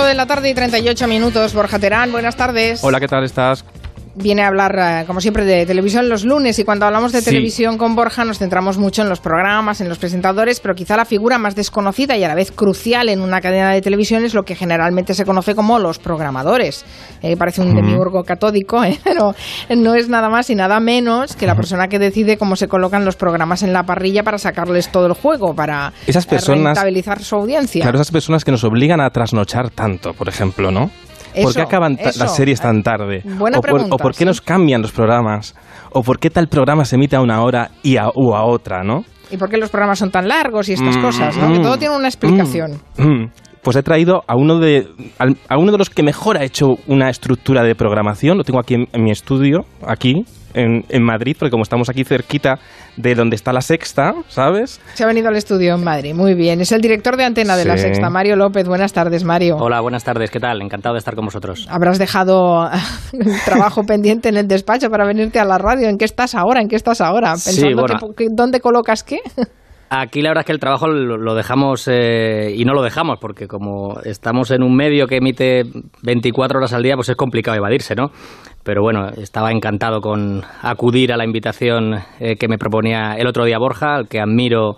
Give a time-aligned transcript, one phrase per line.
[0.00, 1.52] 5 de la tarde y 38 minutos.
[1.52, 2.82] Borja Terán, buenas tardes.
[2.82, 3.64] Hola, ¿qué tal estás?
[4.14, 7.78] Viene a hablar, eh, como siempre, de televisión los lunes y cuando hablamos de televisión
[7.78, 11.38] con Borja nos centramos mucho en los programas, en los presentadores, pero quizá la figura
[11.38, 14.54] más desconocida y a la vez crucial en una cadena de televisión es lo que
[14.54, 16.84] generalmente se conoce como los programadores.
[17.22, 18.98] Eh, parece un demiurgo catódico, ¿eh?
[19.04, 19.34] pero
[19.76, 23.04] no es nada más y nada menos que la persona que decide cómo se colocan
[23.04, 27.36] los programas en la parrilla para sacarles todo el juego, para esas personas, rentabilizar su
[27.36, 27.82] audiencia.
[27.82, 30.90] Claro, esas personas que nos obligan a trasnochar tanto, por ejemplo, ¿no?
[31.42, 33.22] ¿Por qué acaban las series tan tarde?
[33.24, 35.54] Buena o, por, o por qué nos cambian los programas?
[35.92, 38.82] ¿O por qué tal programa se emite a una hora y a, o a otra,
[38.82, 39.04] no?
[39.30, 41.36] ¿Y por qué los programas son tan largos y estas mm, cosas?
[41.36, 41.52] ¿no?
[41.52, 42.80] que mm, todo tiene una explicación.
[42.96, 43.26] Mm,
[43.62, 47.10] pues he traído a uno, de, a uno de los que mejor ha hecho una
[47.10, 48.38] estructura de programación.
[48.38, 52.58] Lo tengo aquí en mi estudio, aquí, en, en, Madrid, porque como estamos aquí cerquita
[52.96, 54.80] de donde está la sexta, ¿sabes?
[54.94, 56.60] Se ha venido al estudio en Madrid, muy bien.
[56.60, 58.66] Es el director de antena de la sexta, Mario López.
[58.66, 59.56] Buenas tardes, Mario.
[59.56, 60.62] Hola, buenas tardes, ¿qué tal?
[60.62, 61.66] Encantado de estar con vosotros.
[61.70, 62.68] Habrás dejado
[63.12, 65.88] el trabajo pendiente en el despacho para venirte a la radio.
[65.88, 66.60] ¿En qué estás ahora?
[66.60, 67.32] ¿En qué estás ahora?
[67.32, 67.86] Pensando
[68.30, 69.20] ¿Dónde colocas qué?
[69.92, 73.48] Aquí la verdad es que el trabajo lo dejamos eh, y no lo dejamos porque
[73.48, 75.64] como estamos en un medio que emite
[76.04, 78.12] 24 horas al día, pues es complicado evadirse, ¿no?
[78.62, 83.44] Pero bueno, estaba encantado con acudir a la invitación eh, que me proponía el otro
[83.44, 84.76] día Borja, al que admiro,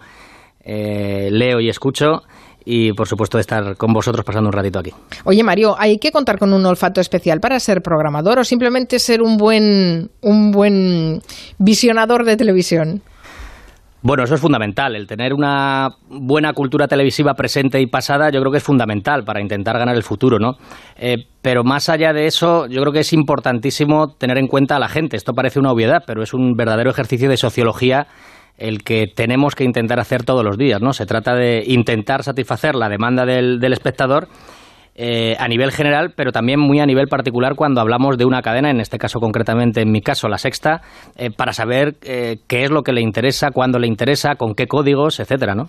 [0.64, 2.22] eh, leo y escucho
[2.64, 4.92] y por supuesto estar con vosotros pasando un ratito aquí.
[5.24, 9.22] Oye Mario, ¿hay que contar con un olfato especial para ser programador o simplemente ser
[9.22, 11.20] un buen, un buen
[11.58, 13.02] visionador de televisión?
[14.04, 14.96] Bueno, eso es fundamental.
[14.96, 19.40] El tener una buena cultura televisiva presente y pasada, yo creo que es fundamental para
[19.40, 20.54] intentar ganar el futuro, ¿no?
[20.96, 24.80] Eh, pero más allá de eso, yo creo que es importantísimo tener en cuenta a
[24.80, 25.16] la gente.
[25.16, 28.08] Esto parece una obviedad, pero es un verdadero ejercicio de sociología
[28.58, 30.92] el que tenemos que intentar hacer todos los días, ¿no?
[30.92, 34.28] Se trata de intentar satisfacer la demanda del, del espectador
[34.94, 38.70] eh, a nivel general, pero también muy a nivel particular cuando hablamos de una cadena,
[38.70, 40.82] en este caso concretamente, en mi caso, la sexta,
[41.16, 44.66] eh, para saber eh, qué es lo que le interesa, cuándo le interesa, con qué
[44.66, 45.68] códigos, etcétera, ¿no?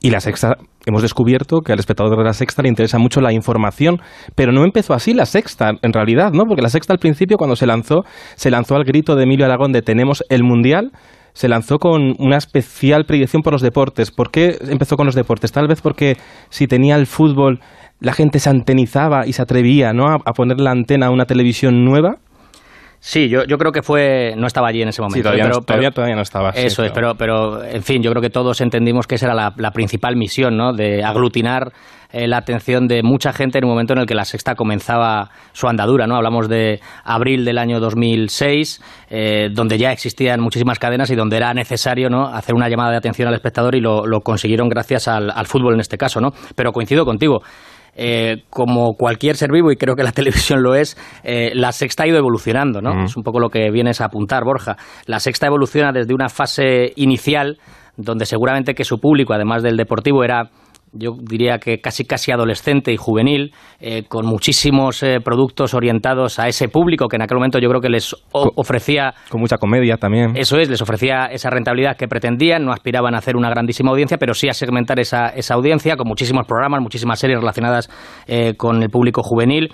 [0.00, 3.32] Y la sexta, hemos descubierto que al espectador de la sexta le interesa mucho la
[3.32, 4.02] información,
[4.34, 6.44] pero no empezó así la sexta, en realidad, ¿no?
[6.44, 8.02] Porque la sexta al principio, cuando se lanzó,
[8.34, 10.90] se lanzó al grito de Emilio Aragón de tenemos el mundial,
[11.32, 14.10] se lanzó con una especial predicción por los deportes.
[14.10, 15.52] ¿Por qué empezó con los deportes?
[15.52, 16.16] Tal vez porque
[16.48, 17.60] si tenía el fútbol
[18.04, 20.06] la gente se antenizaba y se atrevía ¿no?
[20.06, 22.16] a, poner la antena a una televisión nueva.
[23.00, 24.32] Sí, yo, yo creo que fue.
[24.36, 25.22] No estaba allí en ese momento.
[25.22, 26.50] todavía, no, todavía, no estaba.
[26.50, 29.70] Eso es, pero, pero en fin, yo creo que todos entendimos que esa era la,
[29.72, 30.72] principal misión, ¿no?
[30.72, 31.70] De aglutinar
[32.12, 35.28] eh, la atención de mucha gente en un momento en el que la sexta comenzaba
[35.52, 36.16] su andadura, ¿no?
[36.16, 41.52] Hablamos de abril del año 2006, eh, donde ya existían muchísimas cadenas y donde era
[41.52, 42.28] necesario, ¿no?
[42.28, 45.74] Hacer una llamada de atención al espectador y lo, lo consiguieron gracias al, al fútbol
[45.74, 46.30] en este caso, ¿no?
[46.56, 47.42] Pero coincido contigo.
[47.96, 52.04] Eh, como cualquier ser vivo, y creo que la televisión lo es, eh, la sexta
[52.04, 53.04] ha ido evolucionando, ¿no?
[53.04, 54.76] Es un poco lo que vienes a apuntar, Borja.
[55.06, 57.58] La sexta evoluciona desde una fase inicial
[57.96, 60.50] donde seguramente que su público, además del deportivo, era
[60.94, 66.48] yo diría que casi casi adolescente y juvenil, eh, con muchísimos eh, productos orientados a
[66.48, 69.14] ese público que en aquel momento yo creo que les ofrecía...
[69.28, 70.36] Con mucha comedia también.
[70.36, 74.18] Eso es, les ofrecía esa rentabilidad que pretendían, no aspiraban a hacer una grandísima audiencia,
[74.18, 77.90] pero sí a segmentar esa, esa audiencia con muchísimos programas, muchísimas series relacionadas
[78.26, 79.72] eh, con el público juvenil,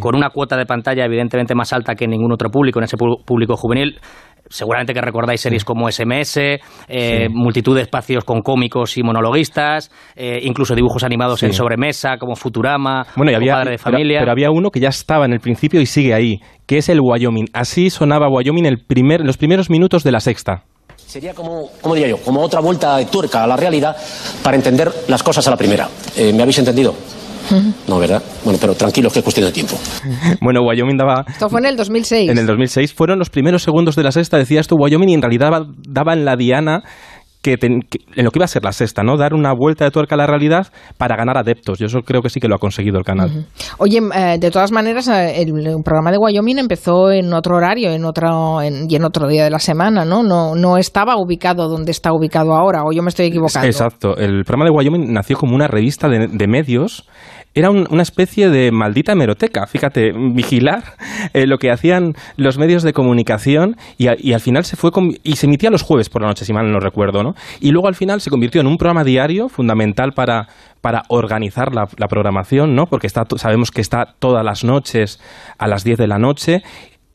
[0.00, 3.56] con una cuota de pantalla evidentemente más alta que ningún otro público en ese público
[3.56, 3.98] juvenil.
[4.48, 6.36] Seguramente que recordáis series como SMS,
[6.88, 12.36] eh, multitud de espacios con cómicos y monologuistas, eh, incluso dibujos animados en sobremesa como
[12.36, 14.20] Futurama, bueno, y había, Padre de Familia.
[14.20, 17.00] Pero, había uno que ya estaba en el principio y sigue ahí, que es el
[17.00, 17.46] Wyoming.
[17.52, 20.64] Así sonaba Wyoming el primer, en los primeros minutos de la sexta.
[20.96, 22.18] Sería como, ¿cómo diría yo?
[22.18, 23.96] Como otra vuelta de tuerca a la realidad
[24.42, 25.88] para entender las cosas a la primera.
[26.16, 26.94] Eh, ¿Me habéis entendido?
[27.86, 28.22] No, ¿verdad?
[28.44, 29.76] Bueno, pero tranquilos que es cuestión de tiempo.
[30.40, 31.24] bueno, Wyoming daba...
[31.28, 32.30] Esto fue en el 2006.
[32.30, 35.22] En el 2006 fueron los primeros segundos de la sexta, decías tú, Wyoming, y en
[35.22, 35.50] realidad
[35.88, 36.82] daba, en la diana
[37.42, 39.16] que, en lo que iba a ser la sexta, ¿no?
[39.16, 41.78] Dar una vuelta de tuerca a la realidad para ganar adeptos.
[41.78, 43.46] Yo eso creo que sí que lo ha conseguido el canal.
[43.78, 45.52] Oye, eh, de todas maneras, eh, el,
[45.84, 49.58] programa de Wyoming empezó en otro horario en otro, y en otro día de la
[49.58, 50.22] semana, ¿no?
[50.22, 50.54] ¿no?
[50.54, 53.66] No estaba ubicado donde está ubicado ahora, o yo me estoy equivocando.
[53.66, 54.16] Exacto.
[54.16, 57.06] El programa de Wyoming nació como una revista de, de medios
[57.54, 60.82] era una especie de maldita hemeroteca, fíjate, vigilar
[61.34, 64.90] eh, lo que hacían los medios de comunicación y, al final se fue
[65.22, 67.34] y se emitía los jueves por la noche, si mal no recuerdo, ¿no?
[67.60, 70.48] Y luego al final se convirtió en un programa diario fundamental para,
[70.80, 72.86] para organizar la, programación, ¿no?
[72.86, 75.20] Porque está, sabemos que está todas las noches
[75.58, 76.62] a las 10 de la noche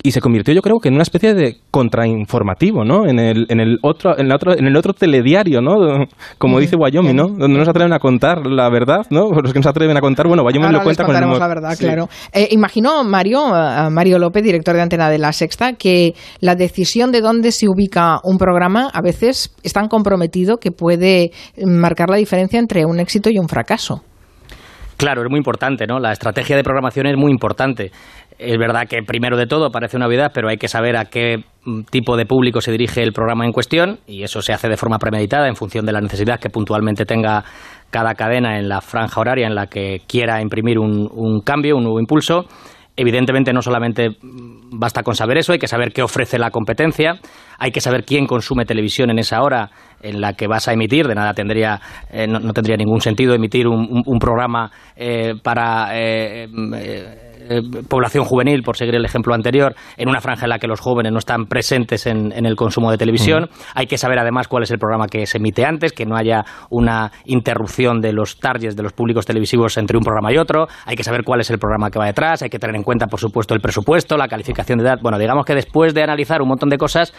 [0.08, 3.06] y se convirtió yo creo que en una especie de contrainformativo, ¿no?
[3.06, 5.74] En el, en el otro, en el otro, en el otro telediario, ¿no?
[6.38, 7.28] Como dice Wyoming, ¿no?
[7.28, 9.30] Donde no se atreven a contar la verdad, ¿no?
[9.44, 11.78] Los que no se atreven a contar, bueno, Wyoming lo cuenta con el la verdad,
[11.78, 12.08] claro.
[12.32, 13.48] Eh, imagino, Mario,
[13.92, 18.22] Mario López, director de Antena de la Sexta, que la decisión de dónde se ubica
[18.24, 21.32] un programa a veces es tan comprometido que puede
[21.66, 24.04] marcar la diferencia entre un éxito y un fracaso.
[24.98, 26.00] Claro, es muy importante, ¿no?
[26.00, 27.92] La estrategia de programación es muy importante.
[28.40, 31.44] Es verdad que primero de todo parece una novedad, pero hay que saber a qué
[31.66, 34.76] mm, tipo de público se dirige el programa en cuestión y eso se hace de
[34.76, 37.44] forma premeditada en función de la necesidad que puntualmente tenga
[37.92, 42.00] cada cadena en la franja horaria en la que quiera imprimir un cambio, un nuevo
[42.00, 42.46] impulso.
[42.98, 44.18] Evidentemente no solamente
[44.72, 47.20] basta con saber eso, hay que saber qué ofrece la competencia,
[47.60, 49.70] hay que saber quién consume televisión en esa hora
[50.02, 51.80] en la que vas a emitir, de nada tendría,
[52.12, 55.90] eh, no, tendría ningún sentido emitir un, programa eh, para
[57.50, 60.80] eh, población juvenil, por seguir el ejemplo anterior, en una franja en la que los
[60.80, 63.50] jóvenes no están presentes en, el consumo de televisión.
[63.74, 66.46] Hay que saber además cuál es el programa que se emite antes, que no haya
[66.70, 70.68] una interrupción de los targets de los públicos televisivos entre un programa y otro.
[70.86, 72.42] Hay que saber cuál es el programa que va detrás.
[72.42, 75.00] Hay que tener en cuenta, por supuesto, el presupuesto, la calificación de edad.
[75.02, 77.14] Bueno, digamos que después de analizar un montón de cosas,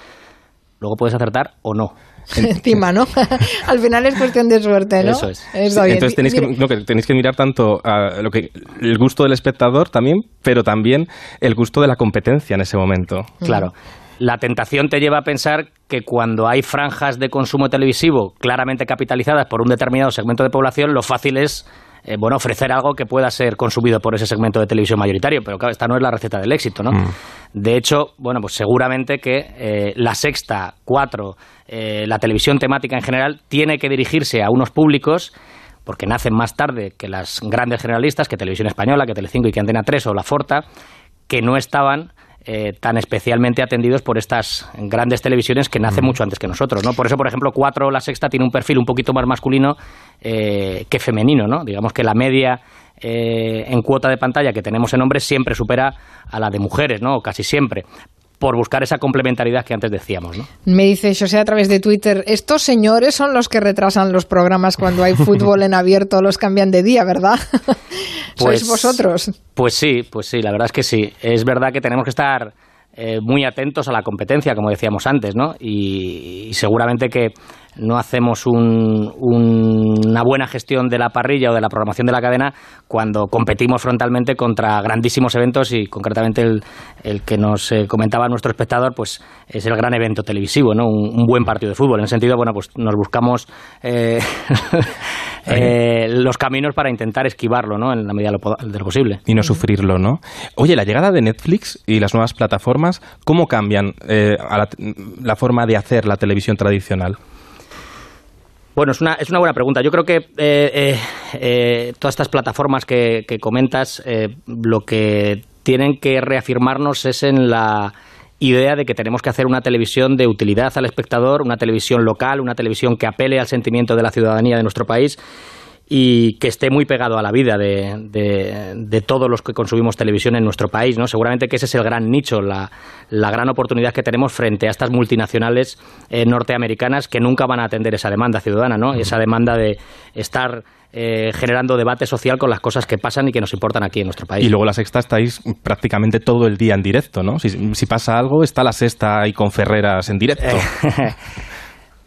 [0.81, 1.95] luego puedes acertar o no.
[2.37, 3.07] encima, ¿no?
[3.67, 5.13] Al final es cuestión de suerte, ¿no?
[5.13, 5.49] Eso es.
[5.55, 10.19] entonces tenéis que, tenéis que mirar tanto a lo que el gusto del espectador también,
[10.43, 11.07] pero también
[11.41, 13.23] el gusto de la competencia en ese momento.
[13.41, 13.73] Claro.
[14.19, 19.47] La tentación te lleva a pensar que cuando hay franjas de consumo televisivo claramente capitalizadas
[19.47, 21.67] por un determinado segmento de población, lo fácil es
[22.09, 25.59] eh, bueno, ofrecer algo que pueda ser consumido por ese segmento de televisión mayoritario, pero
[25.59, 26.91] claro, esta no es la receta del éxito, ¿no?
[26.91, 27.05] Mm.
[27.53, 33.03] De hecho, bueno, pues seguramente que eh, la sexta, cuatro, eh, la televisión temática en
[33.03, 35.35] general, tiene que dirigirse a unos públicos
[35.85, 39.61] porque nacen más tarde que las grandes generalistas, que Televisión Española, que Telecinco y que
[39.61, 40.65] Antena 3 o La Forta,
[41.27, 42.13] que no estaban
[42.44, 46.93] eh, tan especialmente atendidos por estas grandes televisiones que nacen mucho antes que nosotros, ¿no?
[46.93, 49.76] Por eso, por ejemplo, Cuatro, La Sexta, tiene un perfil un poquito más masculino
[50.20, 51.64] eh, que femenino, ¿no?
[51.64, 52.61] Digamos que la media
[53.00, 55.94] eh, en cuota de pantalla que tenemos en hombres siempre supera
[56.31, 57.20] a la de mujeres, ¿no?
[57.20, 57.85] Casi siempre
[58.38, 60.38] por buscar esa complementariedad que antes decíamos.
[60.38, 60.44] ¿no?
[60.64, 64.76] Me dice José a través de Twitter, estos señores son los que retrasan los programas
[64.76, 67.38] cuando hay fútbol en abierto, los cambian de día, ¿verdad?
[68.37, 69.31] ¿Sois pues vosotros?
[69.55, 71.12] Pues sí, pues sí, la verdad es que sí.
[71.20, 72.55] Es verdad que tenemos que estar
[72.93, 75.55] eh, muy atentos a la competencia, como decíamos antes, ¿no?
[75.58, 77.32] y seguramente que
[77.79, 82.53] no hacemos una buena gestión de la parrilla o de la programación de la cadena
[82.87, 88.95] cuando competimos frontalmente contra grandísimos eventos y concretamente el, que nos eh, comentaba nuestro espectador
[88.95, 90.87] pues es el gran evento televisivo, ¿no?
[90.87, 92.01] Un, buen partido de fútbol.
[92.01, 93.47] En ese sentido, bueno, pues nos buscamos
[93.83, 94.19] eh,
[95.47, 97.93] eh, los caminos para intentar esquivarlo, ¿no?
[97.93, 99.21] En la medida de lo posible.
[99.27, 100.21] Y no sufrirlo, ¿no?
[100.57, 103.93] Oye, la llegada de Netflix y las nuevas plataformas, ¿cómo cambian
[105.23, 107.17] la forma de hacer la televisión tradicional?
[108.79, 109.83] Bueno, es una, es una buena pregunta.
[109.83, 110.99] Yo creo que eh, eh,
[111.33, 114.01] eh, todas estas plataformas que, comentas,
[114.47, 117.93] lo que tienen que reafirmarnos es en la
[118.39, 122.41] idea de que tenemos que hacer una televisión de utilidad al espectador, una televisión local,
[122.41, 125.19] una televisión que apele al sentimiento de la ciudadanía de nuestro país
[125.90, 127.96] y que esté muy pegado a la vida de,
[128.75, 130.99] de, todos los que consumimos televisión en nuestro país.
[130.99, 131.06] ¿no?
[131.06, 132.71] Seguramente que ese es el gran nicho, la,
[133.09, 135.78] la gran oportunidad que tenemos frente a estas multinacionales
[136.11, 138.92] eh, norteamericanas que nunca van a atender esa demanda ciudadana, ¿no?
[138.92, 139.78] esa demanda de
[140.14, 144.00] estar eh, generando debate social con las cosas que pasan y que nos importan aquí
[144.00, 144.45] en nuestro país.
[144.45, 147.38] Y luego la sexta estáis prácticamente todo el día en directo, ¿no?
[147.38, 150.57] Si, si pasa algo, está la sexta y con Ferreras en directo.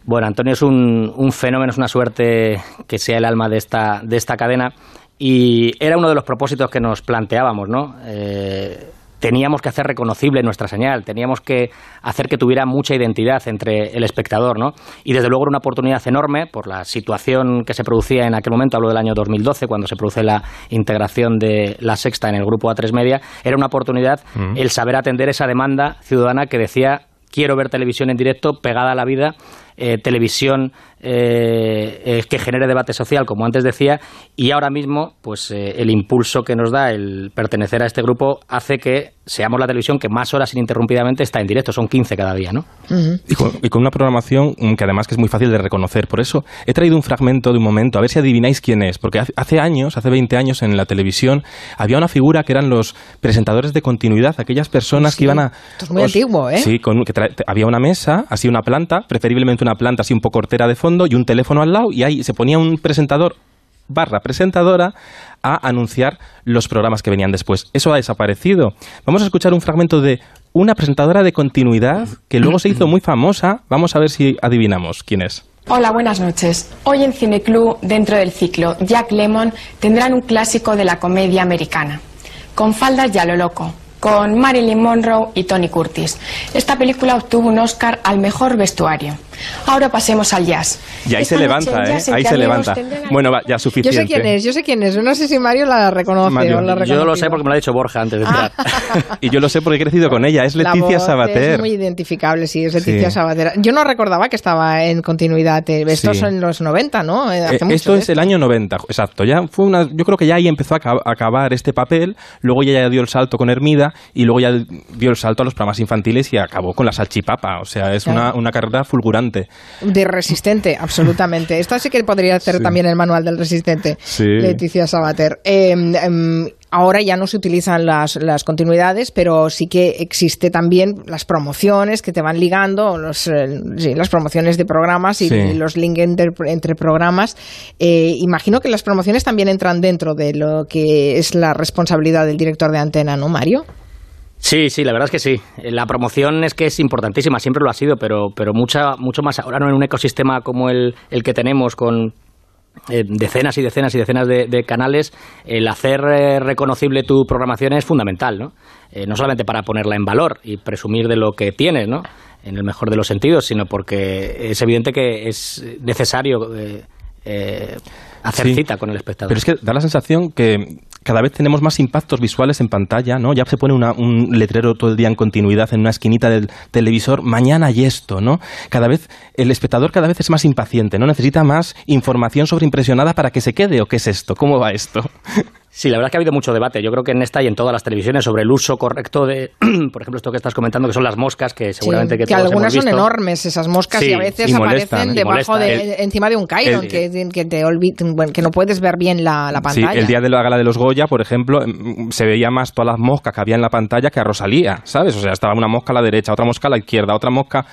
[0.04, 2.56] Bueno, Antonio es un, un, fenómeno, es una suerte
[2.88, 4.74] que sea el alma de esta, de esta cadena
[5.18, 7.94] y era uno de los propósitos que nos planteábamos, ¿no?
[8.04, 8.90] Eh,
[9.20, 11.70] teníamos que hacer reconocible nuestra señal, teníamos que
[12.02, 14.72] hacer que tuviera mucha identidad entre el espectador, ¿no?
[15.04, 18.50] Y desde luego era una oportunidad enorme por la situación que se producía en aquel
[18.50, 22.44] momento, hablo del año 2012, cuando se produce la integración de la sexta en el
[22.44, 24.18] grupo A3 Media, era una oportunidad
[24.56, 28.94] el saber atender esa demanda ciudadana que decía quiero ver televisión en directo pegada a
[28.94, 29.34] la vida
[29.76, 34.00] eh, televisión eh, eh, que genere debate social, como antes decía,
[34.36, 38.78] y ahora mismo, pues el impulso que nos da el pertenecer a este grupo hace
[38.78, 42.52] que seamos la televisión que más horas ininterrumpidamente está en directo, son 15 cada día,
[42.52, 42.64] ¿no?
[43.28, 46.06] y, con, una programación que además que es muy fácil de reconocer.
[46.06, 48.98] Por eso he traído un fragmento de un momento, a ver si adivináis quién es,
[48.98, 51.42] porque hace años, hace 20 años en la televisión,
[51.78, 55.52] había una figura que eran los presentadores de continuidad, aquellas personas que iban a...
[55.72, 56.58] Esto es muy antiguo, ¿eh?
[56.58, 57.12] Sí, con, que
[57.46, 61.06] había una mesa, así una planta, preferiblemente una planta así un poco hortera de fondo
[61.08, 63.36] y un teléfono al lado y ahí se ponía un presentador
[63.88, 64.94] barra presentadora
[65.42, 67.70] a anunciar los programas que venían después.
[67.72, 68.74] Eso ha desaparecido.
[69.04, 70.20] Vamos a escuchar un fragmento de
[70.52, 73.62] una presentadora de continuidad que luego se hizo muy famosa.
[73.68, 75.44] Vamos a ver si adivinamos quién es.
[75.68, 76.72] Hola, buenas noches.
[76.84, 82.00] Hoy en Cineclub, dentro del ciclo Jack Lemon, tendrán un clásico de la comedia americana.
[82.54, 86.18] Con faldas ya lo loco, con Marilyn Monroe y Tony Curtis.
[86.52, 89.14] Esta película obtuvo un Oscar al mejor vestuario.
[89.66, 90.80] Ahora pasemos al jazz.
[91.08, 91.98] Y ahí se levanta, ¿eh?
[92.12, 92.74] Ahí se levanta.
[93.10, 93.96] Bueno, va, ya suficiente.
[93.96, 94.96] Yo sé quién es, yo sé quién es.
[94.96, 97.56] No sé si Mario la reconoce o la Yo lo sé porque me lo ha
[97.56, 98.52] dicho Borja antes de entrar.
[99.20, 100.44] y yo lo sé porque he crecido con ella.
[100.44, 101.54] Es Leticia Sabater.
[101.54, 103.52] Es muy identificable, sí, es Leticia Sabater.
[103.56, 105.68] Yo no recordaba que estaba en continuidad.
[105.68, 107.32] Eh, esto es en los 90, ¿no?
[107.32, 109.24] Eh, esto es el año 90, exacto.
[109.24, 112.16] Ya fue una, yo creo que ya ahí empezó a acabar este papel.
[112.40, 114.52] Luego ya dio el salto con Hermida y luego ya
[114.96, 117.60] dio el salto a los programas infantiles y acabó con la salchipapa.
[117.60, 121.58] O sea, es una, una carrera fulgurante de resistente, absolutamente.
[121.58, 125.40] Esta sí que podría hacer también el manual del resistente, Leticia Sabater.
[125.44, 131.24] Em, em, ahora ya no se utilizan las, continuidades, pero sí que existe también las
[131.24, 133.60] promociones que te van ligando, los, eh,
[133.94, 137.36] las promociones de programas y, los links entre, programas.
[137.78, 142.38] Eh, imagino que las promociones también entran dentro de lo que es la responsabilidad del
[142.38, 143.64] director de antena, ¿no, Mario?
[144.42, 145.40] Sí, sí, la verdad es que sí.
[145.62, 149.38] La promoción es que es importantísima, siempre lo ha sido, pero, pero mucha, mucho más
[149.38, 152.12] ahora no en un ecosistema como el, el que tenemos con,
[152.90, 155.12] eh, decenas y decenas y decenas de, canales,
[155.44, 158.52] el hacer eh, reconocible tu programación es fundamental, ¿no?
[158.90, 162.02] Eh, no solamente para ponerla en valor y presumir de lo que tienes, ¿no?
[162.42, 166.40] En el mejor de los sentidos, sino porque es evidente que es necesario
[168.22, 169.28] hacer cita con el espectador.
[169.28, 173.18] Pero es que da la sensación que cada vez tenemos más impactos visuales en pantalla,
[173.18, 173.32] ¿no?
[173.32, 177.22] Ya se pone un letrero todo el día en continuidad en una esquinita del televisor,
[177.22, 178.40] mañana y esto, ¿no?
[178.68, 181.06] Cada vez, el espectador cada vez es más impaciente, ¿no?
[181.06, 184.34] Necesita más información sobreimpresionada para que se quede, ¿o qué es esto?
[184.34, 185.00] ¿Cómo va esto?
[185.74, 186.82] Sí, la verdad es que ha habido mucho debate.
[186.82, 189.52] Yo creo que en esta y en todas las televisiones sobre el uso correcto de,
[189.90, 192.74] por ejemplo, esto que estás comentando, que son las moscas, que seguramente que, que algunas
[192.74, 197.10] son enormes esas moscas y a veces aparecen debajo de, encima de un Cairo, que,
[197.32, 197.64] que, te
[198.34, 199.92] que no puedes ver bien la, pantalla.
[199.92, 202.74] Sí, el día de la gala de los Goya, por ejemplo, mm, se veía más
[202.74, 205.16] todas las moscas que había en la pantalla que a Rosalía, ¿sabes?
[205.16, 207.64] O sea, estaba una mosca a la derecha, otra mosca a la izquierda, otra mosca.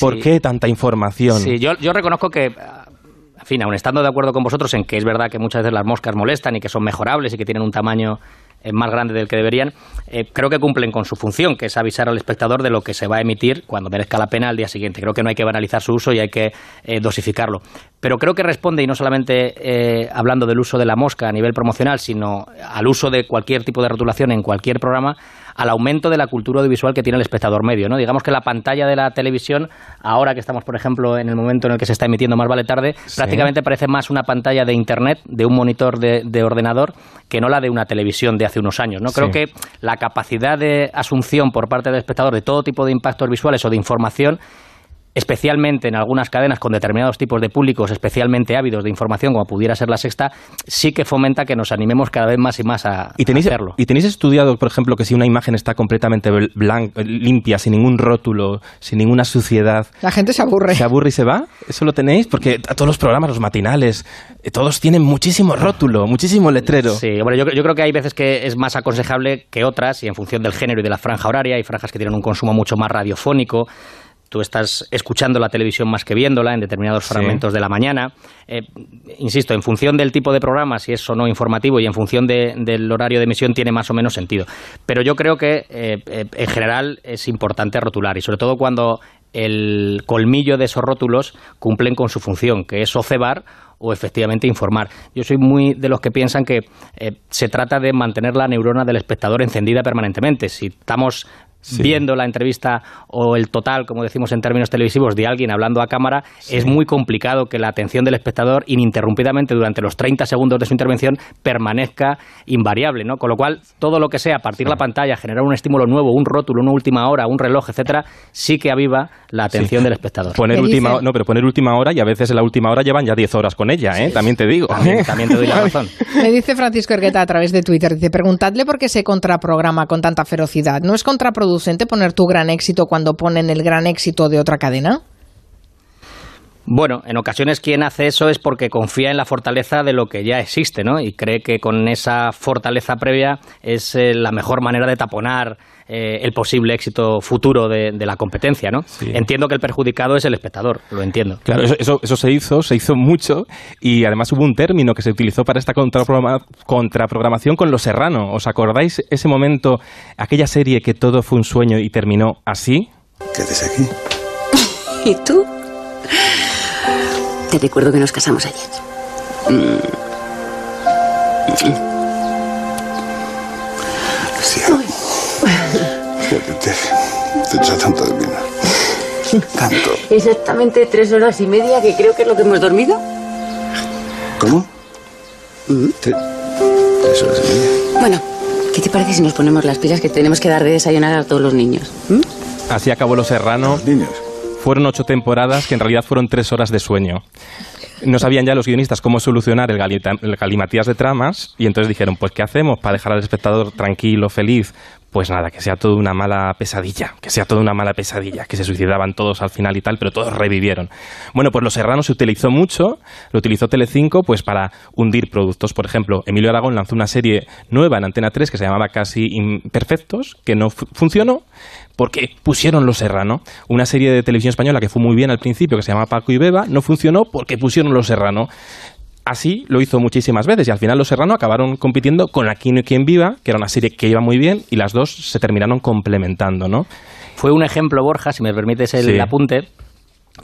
[0.00, 1.38] ¿Por qué tanta información?
[1.38, 2.50] Sí, yo, yo reconozco que
[3.46, 5.86] fin, aun estando de acuerdo con vosotros en que es verdad que muchas veces las
[5.86, 8.18] moscas molestan y que son mejorables y que tienen un tamaño
[8.62, 9.72] eh, más grande del que deberían,
[10.08, 12.92] eh, creo que cumplen con su función, que es avisar al espectador de lo que
[12.92, 15.00] se va a emitir cuando merezca la pena al día siguiente.
[15.00, 17.60] Creo que no hay que banalizar su uso y hay que eh, dosificarlo.
[18.00, 21.52] Pero creo que responde, y no solamente hablando del uso de la mosca a nivel
[21.52, 25.16] promocional, sino al uso de cualquier tipo de rotulación en cualquier programa,
[25.56, 27.88] al aumento de la cultura audiovisual que tiene el espectador medio.
[27.88, 27.96] ¿no?
[27.96, 29.68] Digamos que la pantalla de la televisión,
[30.02, 32.48] ahora que estamos, por ejemplo, en el momento en el que se está emitiendo Más
[32.48, 36.92] vale tarde, prácticamente parece más una pantalla de Internet, de un monitor de, de, ordenador,
[37.28, 39.02] que no la de una televisión de hace unos años.
[39.02, 39.10] ¿no?
[39.10, 39.46] Creo que
[39.80, 43.70] la capacidad de asunción por parte del espectador de todo tipo de impactos visuales o
[43.70, 44.38] de información
[45.16, 49.74] especialmente en algunas cadenas con determinados tipos de públicos especialmente ávidos de información, como pudiera
[49.74, 50.30] ser la sexta,
[50.66, 53.72] sí que fomenta que nos animemos cada vez más y más a, ¿Y tenéis, hacerlo.
[53.78, 57.96] ¿Y tenéis estudiado, por ejemplo, que si una imagen está completamente blanca, limpia, sin ningún
[57.96, 59.86] rótulo, sin ninguna suciedad...
[60.02, 60.74] La gente se aburre.
[60.74, 61.46] ¿Se aburre y se va?
[61.66, 62.26] ¿Eso lo tenéis?
[62.26, 64.04] Porque a todos los programas, los matinales,
[64.42, 66.90] eh, todos tienen muchísimo rótulo, muchísimo letrero.
[66.90, 70.08] Sí, bueno, yo, yo creo que hay veces que es más aconsejable que otras, y
[70.08, 72.52] en función del género y de la franja horaria, hay franjas que tienen un consumo
[72.52, 73.66] mucho más radiofónico,
[74.28, 78.12] tú estás escuchando la televisión más que viéndola en determinados fragmentos de la mañana.
[78.48, 78.62] Eh,
[79.18, 82.26] insisto, en función del tipo de programa, si es o no informativo y en función
[82.26, 84.46] del horario de emisión, tiene más o menos sentido.
[84.84, 89.00] Pero yo creo que eh, eh, en general es importante rotular y sobre todo cuando
[89.32, 93.44] el colmillo de esos rótulos cumplen con su función, que es ocebar
[93.78, 94.88] o efectivamente informar.
[95.14, 96.60] Yo soy muy de los que piensan que
[97.28, 100.48] se trata de mantener la neurona del espectador encendida permanentemente.
[100.48, 101.26] Si estamos
[101.78, 105.86] viendo la entrevista o el total, como decimos en términos televisivos, de alguien hablando a
[105.86, 110.66] cámara, es muy complicado que la atención del espectador ininterrumpidamente durante los 30 segundos de
[110.66, 113.16] su intervención permanezca invariable, ¿no?
[113.16, 116.24] Con lo cual, todo lo que sea partir la pantalla, generar un estímulo nuevo, un
[116.24, 120.34] rótulo, una última hora, un reloj, etcétera, sí que aviva la atención del espectador.
[120.34, 123.04] Poner última, no, pero poner última hora y a veces en la última hora llevan
[123.04, 124.10] ya 10 horas con ella, ¿eh?
[124.10, 124.66] También te digo.
[124.66, 125.88] También, te doy la razón.
[126.14, 130.00] Me dice Francisco Ergueta a través de Twitter, dice, preguntadle por qué se contraprograma con
[130.00, 130.80] tanta ferocidad.
[130.82, 131.55] ¿No es contraproducente
[131.86, 135.00] poner tu gran éxito cuando ponen el gran éxito de otra cadena?
[136.68, 140.24] Bueno, en ocasiones quien hace eso es porque confía en la fortaleza de lo que
[140.24, 140.98] ya existe, ¿no?
[140.98, 145.58] Y cree que con esa fortaleza previa es eh, la mejor manera de taponar
[145.88, 148.80] eh, el posible éxito futuro de, la competencia, ¿no?
[149.00, 151.38] Entiendo que el perjudicado es el espectador, lo entiendo.
[151.42, 153.44] Claro, eso, eso, se hizo, se hizo mucho
[153.80, 158.32] y además hubo un término que se utilizó para esta contraprogramación con Los Serrano.
[158.32, 159.78] ¿Os acordáis ese momento,
[160.16, 162.88] aquella serie que todo fue un sueño y terminó así?
[163.34, 163.88] ¿Qué haces aquí?
[165.10, 165.44] ¿Y tú?
[167.50, 168.86] Te recuerdo que nos casamos ayer.
[171.56, 171.95] Sí.
[176.28, 178.26] Te, te, te tanto de.
[179.56, 179.90] Tanto.
[180.10, 182.98] Exactamente tres horas y media, que creo que es lo que hemos dormido.
[184.38, 184.66] ¿Cómo?
[185.66, 188.00] Tres horas y media.
[188.00, 188.22] Bueno,
[188.74, 191.24] ¿qué te parece si nos ponemos las pilas que tenemos que dar de desayunar a
[191.24, 191.92] todos los niños?
[192.08, 192.20] ¿Mm?
[192.70, 193.76] Así acabó Los Serrano.
[193.76, 194.10] Los niños
[194.66, 197.22] fueron ocho temporadas que en realidad fueron tres horas de sueño.
[198.04, 199.78] No sabían ya los guionistas cómo solucionar el,
[200.36, 204.74] galimatías de tramas y entonces dijeron, pues ¿qué hacemos para dejar al espectador tranquilo, feliz?
[205.10, 208.56] Pues nada, que sea toda una mala pesadilla, que sea toda una mala pesadilla, que
[208.56, 210.90] se suicidaban todos al final y tal, pero todos revivieron.
[211.32, 212.98] Bueno, pues Los Serranos se utilizó mucho,
[213.32, 215.72] lo utilizó Telecinco pues para hundir productos.
[215.72, 219.26] Por ejemplo, Emilio Aragón lanzó una serie nueva en Antena 3 que se llamaba Casi
[219.30, 221.42] Imperfectos, que no funcionó,
[221.96, 225.78] porque pusieron Los Serrano, una serie de televisión española que fue muy bien al principio,
[225.78, 228.48] que se llama Paco y Beba, no funcionó porque pusieron Los Serrano.
[229.26, 232.84] Así lo hizo muchísimas veces y al final Los Serrano acabaron compitiendo con Aquino y
[232.84, 235.80] Quien Viva, que era una serie que iba muy bien y las dos se terminaron
[235.80, 236.84] complementando, ¿no?
[237.34, 239.62] Fue un ejemplo, Borja, si me permites el apunte,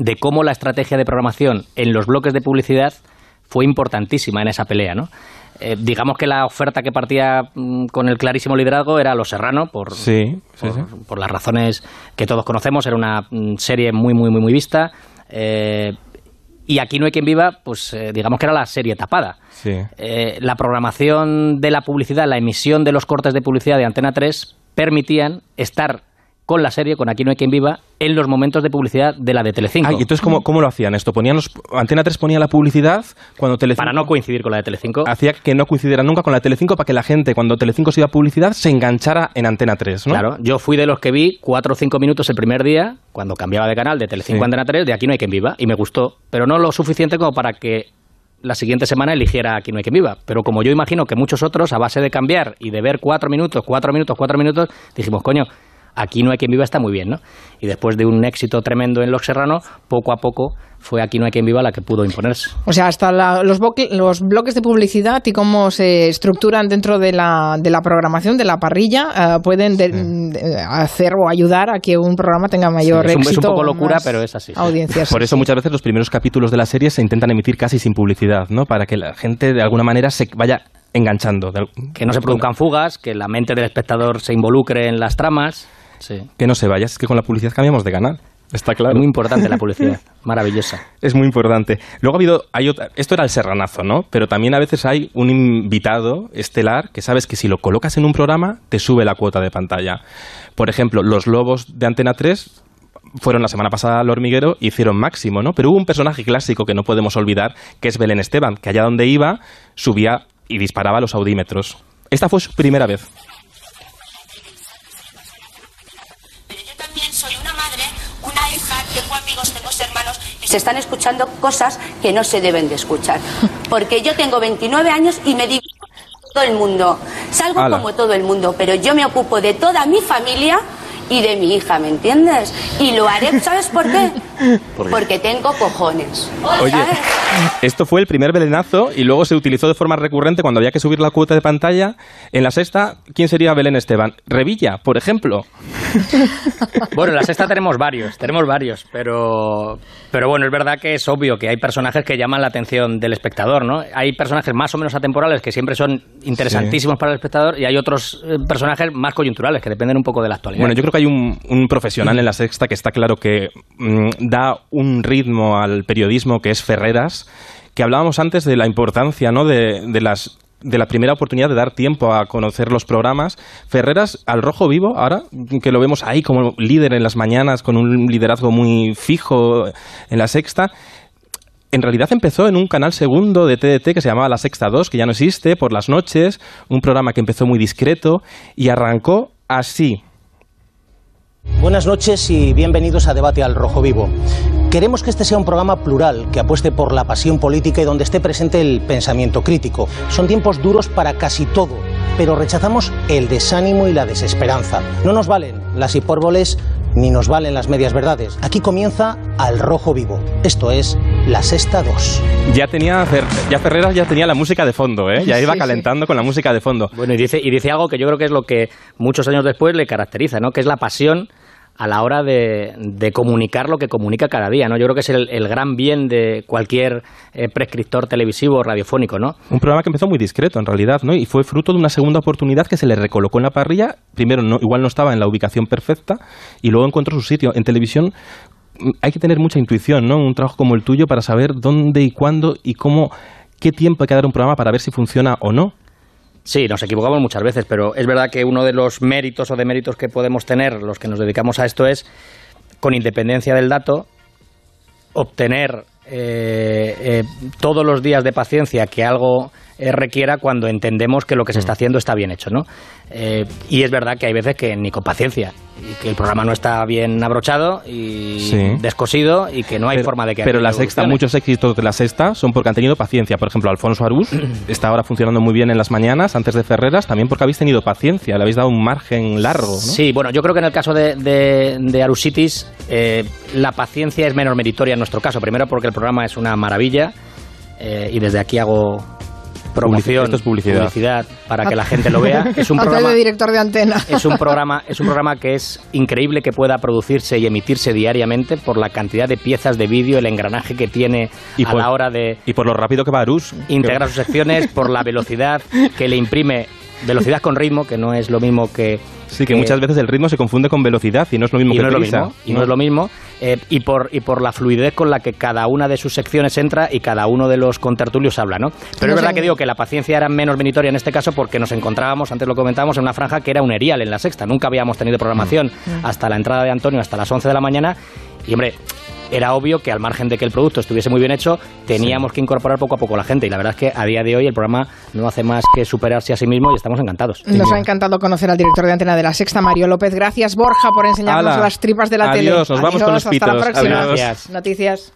[0.01, 2.93] de cómo la estrategia de programación en los bloques de publicidad
[3.45, 5.05] fue importantísima en esa pelea, ¿no?
[5.61, 9.67] Eh, digamos que la oferta que partía mm, con el clarísimo liderazgo era Los Serrano,
[9.67, 9.91] por,
[11.07, 11.85] por, las razones
[12.17, 14.91] que todos conocemos, era una mm, serie muy, muy, muy, muy vista.
[15.31, 15.93] Eh,
[16.67, 19.39] y aquí no hay quien viva, pues eh, digamos que era la serie tapada.
[19.65, 24.57] la programación de la publicidad, la emisión de los cortes de publicidad de Antena 3
[24.75, 26.03] permitían estar
[26.47, 29.35] con la serie, con Aquí no hay quien viva, en los momentos de publicidad de
[29.35, 29.89] la de Telecinco.
[29.89, 31.13] Ah, ¿y entonces cómo, cómo lo hacían esto?
[31.13, 33.05] Ponían los, Antena 3 ponía la publicidad
[33.39, 33.83] cuando Telecinco...
[33.83, 35.05] Para no coincidir con la de Telecinco.
[35.07, 37.93] Hacía que no coincidiera nunca con la de Telecinco para que la gente, cuando Telecinco
[37.93, 40.13] se iba a publicidad, se enganchara en Antena 3, ¿no?
[40.13, 43.35] Claro, yo fui de los que vi cuatro o cinco minutos el primer día, cuando
[43.35, 45.67] cambiaba de canal de Telecinco a Antena 3, de Aquí no hay quien viva, y
[45.67, 47.87] me gustó, pero no lo suficiente como para que
[48.43, 50.19] la siguiente semana eligiera Aquí no hay quien viva.
[50.25, 53.31] Pero como yo imagino que muchos otros, a base de cambiar y de ver cuatro
[53.31, 55.45] minutos, cuatro minutos, cuatro minutos, dijimos, coño,
[55.95, 57.19] Aquí no hay quien viva está muy bien, ¿no?
[57.61, 61.25] Y después de un éxito tremendo en Los Serrano, poco a poco fue Aquí no
[61.25, 62.51] hay quien viva la que pudo imponerse.
[62.67, 67.57] O sea, hasta los, los, bloques de publicidad y cómo se estructuran dentro de la,
[67.61, 70.33] de la programación, de la parrilla, eh, pueden
[70.69, 73.31] hacer o ayudar a que un programa tenga mayor éxito.
[73.31, 74.53] Es un poco locura, pero es así.
[75.11, 77.93] Por eso muchas veces los primeros capítulos de la serie se intentan emitir casi sin
[77.93, 78.67] publicidad, ¿no?
[78.67, 81.53] Para que la gente de alguna manera se vaya enganchando.
[81.95, 85.69] Que no se produzcan fugas, que la mente del espectador se involucre en las tramas.
[86.37, 88.21] Que no se vaya, es que con la publicidad cambiamos de canal.
[88.53, 88.97] Está claro.
[88.97, 90.81] Muy importante la publicidad, maravillosa.
[91.01, 91.79] Es muy importante.
[92.01, 94.03] Luego ha habido, hay otra, esto era el serranazo, ¿no?
[94.11, 98.05] Pero también a veces hay un invitado estelar que sabes que si lo colocas en
[98.05, 100.01] un programa te sube la cuota de pantalla.
[100.55, 102.63] Por ejemplo, los lobos de Antena 3
[103.21, 105.53] fueron la semana pasada al hormiguero y hicieron máximo, ¿no?
[105.53, 108.83] Pero hubo un personaje clásico que no podemos olvidar, que es Belén Esteban, que allá
[108.83, 109.41] donde iba
[109.75, 111.83] subía y disparaba los audímetros.
[112.11, 113.09] Esta fue su primera vez.
[120.53, 123.19] Se están escuchando cosas que no se deben de escuchar.
[123.71, 125.63] Porque yo tengo 29 años y me digo
[126.35, 126.99] todo el mundo.
[127.31, 130.61] Salgo como todo el mundo, pero yo me ocupo de toda mi familia
[131.09, 132.55] y de mi hija, ¿me entiendes?
[132.81, 134.11] Y lo haré, ¿sabes por qué?
[134.91, 136.31] Porque tengo cojones.
[136.61, 136.75] Oye,
[137.63, 140.81] esto fue el primer belenazo y luego se utilizó de forma recurrente cuando había que
[140.81, 141.97] subir la cuota de pantalla.
[142.33, 144.15] En la sexta, ¿quién sería Belén Esteban?
[144.27, 145.45] Revilla, por ejemplo.
[146.95, 149.79] Bueno, en la sexta tenemos varios, tenemos varios, pero,
[150.11, 153.13] pero bueno, es verdad que es obvio que hay personajes que llaman la atención del
[153.13, 153.83] espectador, ¿no?
[153.95, 157.77] Hay personajes más o menos atemporales que siempre son interesantísimos para el espectador y hay
[157.77, 160.63] otros eh, personajes más coyunturales que dependen un poco de la actualidad.
[160.63, 164.29] Bueno, yo creo que hay un, profesional en la sexta que está claro que mm,
[164.29, 167.29] da un ritmo al periodismo que es Ferreras,
[167.75, 169.45] que hablábamos antes de la importancia ¿no?
[169.45, 173.37] de las de la primera oportunidad de dar tiempo a conocer los programas.
[173.69, 175.23] Ferreras al rojo vivo, ahora
[175.63, 180.19] que lo vemos ahí como líder en las mañanas, con un liderazgo muy fijo en
[180.19, 180.71] la sexta.
[181.71, 184.91] En realidad empezó en un canal segundo de TDT que se llamaba La Sexta 2,
[184.91, 188.21] que ya no existe, por las noches, un programa que empezó muy discreto
[188.57, 190.03] y arrancó así.
[191.45, 194.09] Buenas noches y bienvenidos a Debate al Rojo Vivo.
[194.71, 198.05] Queremos que este sea un programa plural, que apueste por la pasión política y donde
[198.05, 199.89] esté presente el pensamiento crítico.
[200.09, 201.79] Son tiempos duros para casi todo,
[202.17, 204.83] pero rechazamos el desánimo y la desesperanza.
[205.05, 206.59] No nos valen las hipórboles
[206.95, 208.39] ni nos valen las medias verdades.
[208.43, 210.21] Aquí comienza Al Rojo Vivo.
[210.45, 212.23] Esto es La Sexta 2.
[212.55, 213.07] Ya tenía
[213.51, 215.25] ya Ferreras ya tenía la música de fondo, ¿eh?
[215.25, 216.91] Ya iba calentando con la música de fondo.
[216.95, 219.45] Bueno, y dice y dice algo que yo creo que es lo que muchos años
[219.45, 220.51] después le caracteriza, ¿no?
[220.51, 221.29] Que es la pasión
[221.83, 224.77] a la hora de, comunicar lo que comunica cada día, ¿no?
[224.77, 227.03] Yo creo que es el, gran bien de cualquier
[227.35, 229.35] eh, prescriptor televisivo o radiofónico, ¿no?
[229.51, 231.13] Un programa que empezó muy discreto, en realidad, ¿no?
[231.13, 233.97] Y fue fruto de una segunda oportunidad que se le recolocó en la parrilla.
[234.15, 236.19] Primero, no, igual no estaba en la ubicación perfecta
[236.63, 237.51] y luego encontró su sitio.
[237.53, 238.13] En televisión
[238.79, 240.19] mm, hay que tener mucha intuición, ¿no?
[240.19, 243.11] Un trabajo como el tuyo para saber dónde y cuándo y cómo,
[243.59, 245.73] qué tiempo hay que dar un programa para ver si funciona o no.
[246.45, 249.97] Sí, nos equivocamos muchas veces, pero es verdad que uno de los méritos o deméritos
[249.97, 252.05] que podemos tener los que nos dedicamos a esto es,
[252.81, 254.07] con independencia del dato,
[255.13, 257.25] obtener eh, eh,
[257.61, 261.73] todos los días de paciencia que algo requiera cuando entendemos que lo que se está
[261.73, 261.75] mm.
[261.75, 262.65] haciendo está bien hecho, ¿no?
[263.11, 266.45] Eh, y es verdad que hay veces que ni con paciencia, y que el programa
[266.45, 270.45] no está bien abrochado y descosido y que no hay forma de que...
[270.45, 273.37] Pero la sexta, muchos éxitos de la sexta son porque han tenido paciencia.
[273.37, 274.31] Por ejemplo, Alfonso Arús
[274.69, 277.83] está ahora funcionando muy bien en las mañanas, antes de Ferreras, también porque habéis tenido
[277.83, 279.73] paciencia, le habéis dado un margen largo.
[279.73, 279.79] ¿no?
[279.79, 284.35] Sí, bueno, yo creo que en el caso de, de, Arusitis eh, la paciencia es
[284.35, 285.41] menos meritoria en nuestro caso.
[285.41, 287.13] Primero porque el programa es una maravilla
[288.13, 289.05] y desde aquí hago
[289.75, 291.27] promoción, Esto es publicidad.
[291.49, 292.53] para que la gente lo vea.
[292.57, 293.97] Es un programa de director de antena.
[294.09, 298.57] Es un programa, es un programa que es increíble que pueda producirse y emitirse diariamente
[298.57, 302.11] por la cantidad de piezas de vídeo, el engranaje que tiene y a la hora
[302.11, 305.63] de y por lo rápido que va Arús integrar sus secciones, por la velocidad
[305.97, 306.67] que le imprime
[307.07, 309.01] velocidad con ritmo, que no es lo mismo que...
[309.33, 311.75] Sí, que, muchas veces el ritmo se confunde con velocidad y no es lo mismo
[311.75, 313.11] que no es lo mismo, y no, es lo mismo.
[313.41, 316.59] Eh, y, por, y por la fluidez con la que cada una de sus secciones
[316.59, 318.69] entra y cada uno de los contertulios habla, ¿no?
[319.01, 321.59] Pero es verdad que digo que la paciencia era menos venitoria en este caso porque
[321.59, 324.45] nos encontrábamos, antes lo comentábamos, en una franja que era un erial en la sexta.
[324.45, 326.05] Nunca habíamos tenido programación mm.
[326.05, 327.97] hasta la entrada de Antonio, hasta las 11 de la mañana.
[328.47, 328.75] Y hombre,
[329.33, 332.41] era obvio que al margen de que el producto estuviese muy bien hecho, teníamos que
[332.41, 333.47] incorporar poco a poco a la gente.
[333.47, 335.85] Y la verdad es que a día de hoy el programa no hace más que
[335.85, 337.43] superarse a sí mismo y estamos encantados.
[337.47, 340.15] Nos ha encantado conocer al director de antena de la Sexta, Mario López.
[340.15, 342.51] Gracias, Borja, por enseñarnos las tripas de la tele.
[342.51, 344.05] Adiós, nos vamos con los Hasta la próxima.
[344.07, 344.51] Gracias.
[344.51, 345.11] Noticias.